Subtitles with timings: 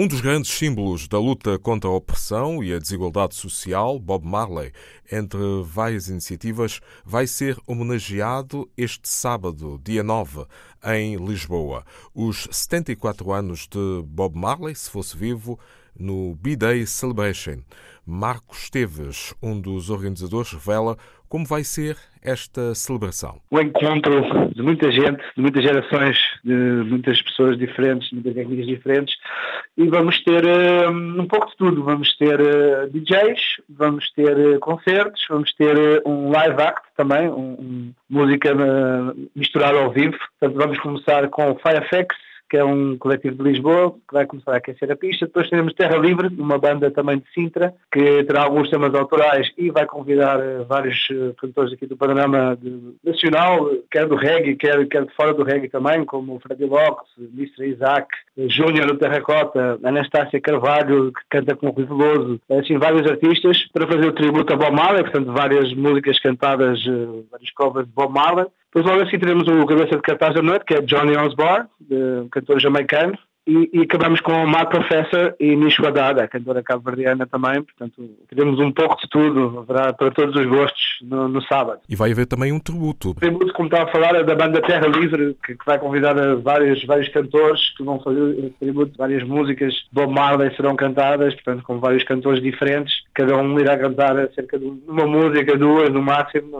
[0.00, 4.70] Um dos grandes símbolos da luta contra a opressão e a desigualdade social, Bob Marley,
[5.10, 10.46] entre várias iniciativas, vai ser homenageado este sábado, dia 9,
[10.84, 11.84] em Lisboa.
[12.14, 15.58] Os 74 anos de Bob Marley, se fosse vivo,
[15.98, 17.62] no B-Day Celebration.
[18.06, 20.96] Marcos Esteves, um dos organizadores, revela
[21.28, 23.38] como vai ser esta celebração.
[23.50, 28.66] O encontro de muita gente, de muitas gerações, de muitas pessoas diferentes, de muitas etnias
[28.66, 29.14] diferentes,
[29.76, 31.84] e vamos ter uh, um pouco de tudo.
[31.84, 37.92] Vamos ter uh, DJs, vamos ter uh, concertos, vamos ter um live act também, um,
[38.10, 38.52] música
[39.34, 40.18] misturada ao vivo.
[40.40, 42.08] Portanto, vamos começar com Firefax,
[42.48, 45.26] que é um coletivo de Lisboa, que vai começar a aquecer a pista.
[45.26, 49.70] Depois teremos Terra Livre, uma banda também de Sintra, que terá alguns temas autorais e
[49.70, 52.58] vai convidar eh, vários eh, cantores aqui do panorama
[53.04, 57.04] nacional, quer do reggae, quer, quer de fora do reggae também, como o Freddy Locke,
[57.18, 57.68] Mr.
[57.68, 58.08] Isaac,
[58.46, 63.86] Júnior do Terracota, Anastácia Carvalho, que canta com o Rui Veloso, assim, vários artistas, para
[63.86, 68.12] fazer o tributo a Bob Marley, portanto, várias músicas cantadas, eh, várias covers de Bob
[68.12, 68.46] Marley.
[68.72, 71.68] Depois logo assim teremos o cabeça de cartaz da noite, que é Johnny Osborne,
[72.30, 77.26] cantor jamaicano, e, e, acabamos com o Mark Professor e Micho Haddad, a cantora cabo-verdiana
[77.26, 81.80] também, portanto teremos um pouco de tudo, haverá para todos os gostos no, no, sábado.
[81.88, 83.12] E vai haver também um tributo.
[83.12, 86.14] O tributo, como estava a falar, é da banda Terra Livre, que, que vai convidar
[86.36, 91.80] vários, vários cantores que vão fazer tributo, várias músicas Bob Marley serão cantadas, portanto com
[91.80, 96.50] vários cantores diferentes, cada um irá cantar cerca de uma música, duas no máximo,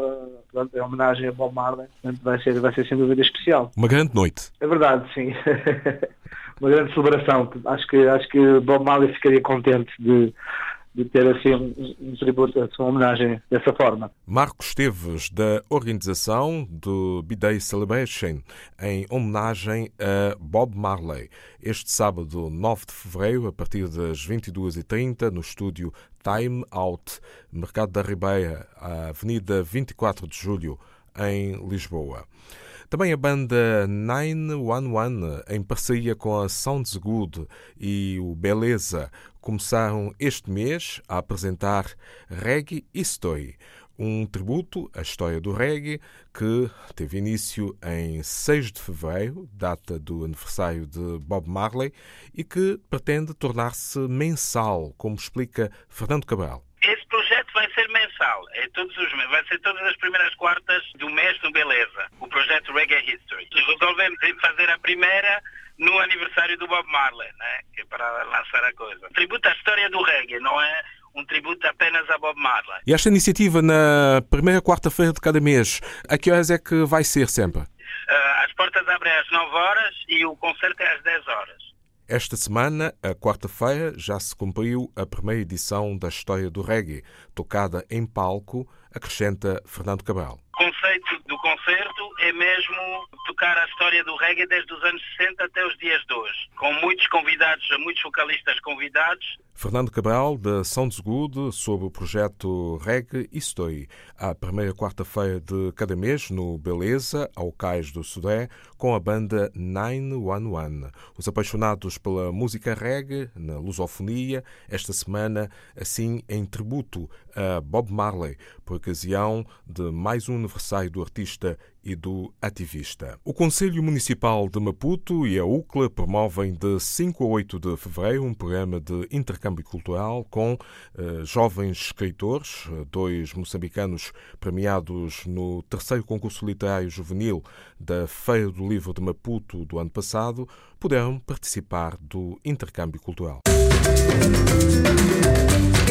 [0.59, 3.71] portanto, é homenagem a Bob Marley, portanto vai ser, vai ser sem dúvida especial.
[3.77, 4.51] Uma grande noite.
[4.61, 5.33] É verdade, sim.
[6.61, 7.51] uma grande celebração.
[7.67, 10.35] Acho que, acho que Bob Marley ficaria contente de,
[10.95, 14.11] de ter assim um, um tributo, uma homenagem dessa forma.
[14.27, 18.41] Marcos Esteves, da organização do B-Day Celebration,
[18.81, 21.29] em homenagem a Bob Marley.
[21.63, 27.21] Este sábado, 9 de fevereiro, a partir das 22h30, no estúdio Time Out,
[27.53, 28.67] Mercado da Ribeira,
[29.09, 30.79] Avenida 24 de Julho,
[31.19, 32.25] em Lisboa.
[32.91, 37.47] Também a banda 911, em parceria com a Sounds Good
[37.79, 39.11] e o Beleza,
[39.43, 41.85] começaram este mês a apresentar
[42.29, 43.57] Reggae History,
[43.99, 46.01] um tributo à história do reggae
[46.33, 51.93] que teve início em 6 de fevereiro, data do aniversário de Bob Marley,
[52.33, 56.68] e que pretende tornar-se mensal, como explica Fernando Cabral.
[58.19, 62.27] Mensal, é todos os, vai ser todas as primeiras quartas do mês no Beleza, o
[62.27, 63.49] projeto Reggae History.
[63.53, 65.41] Resolvemos fazer a primeira
[65.79, 67.61] no aniversário do Bob Marley, né?
[67.73, 69.09] que é para lançar a coisa.
[69.15, 70.83] Tributo à história do reggae, não é
[71.15, 72.81] um tributo apenas a Bob Marley.
[72.87, 77.05] E esta iniciativa na primeira quarta-feira de cada mês, a que horas é que vai
[77.05, 77.63] ser sempre?
[77.63, 81.08] Uh, as portas abrem às 9 horas e o concerto é às 10 horas.
[82.11, 87.05] Esta semana, a quarta-feira, já se cumpriu a primeira edição da História do Reggae,
[87.35, 90.39] tocada em palco, acrescenta Fernando Cabral.
[90.79, 95.67] Conceito do concerto é mesmo tocar a história do reggae desde os anos 60 até
[95.67, 99.39] os dias de hoje, com muitos convidados, muitos vocalistas convidados.
[99.55, 105.97] Fernando Cabral, da Sounds Good, sobre o projeto Reggae History, à primeira quarta-feira de cada
[105.97, 110.93] mês, no Beleza, ao Cais do Sudé, com a banda 911.
[111.17, 118.37] Os apaixonados pela música reggae, na lusofonia, esta semana, assim em tributo a Bob Marley,
[118.65, 123.19] por ocasião de mais um aniversário do artista e do ativista.
[123.25, 128.25] O Conselho Municipal de Maputo e a UCLA promovem de 5 a 8 de fevereiro
[128.25, 136.45] um programa de intercâmbio cultural com uh, jovens escritores, dois moçambicanos premiados no terceiro concurso
[136.45, 137.43] literário juvenil
[137.81, 140.47] da Feira do Livro de Maputo do ano passado,
[140.79, 143.41] puderam participar do intercâmbio cultural.
[143.49, 145.88] Música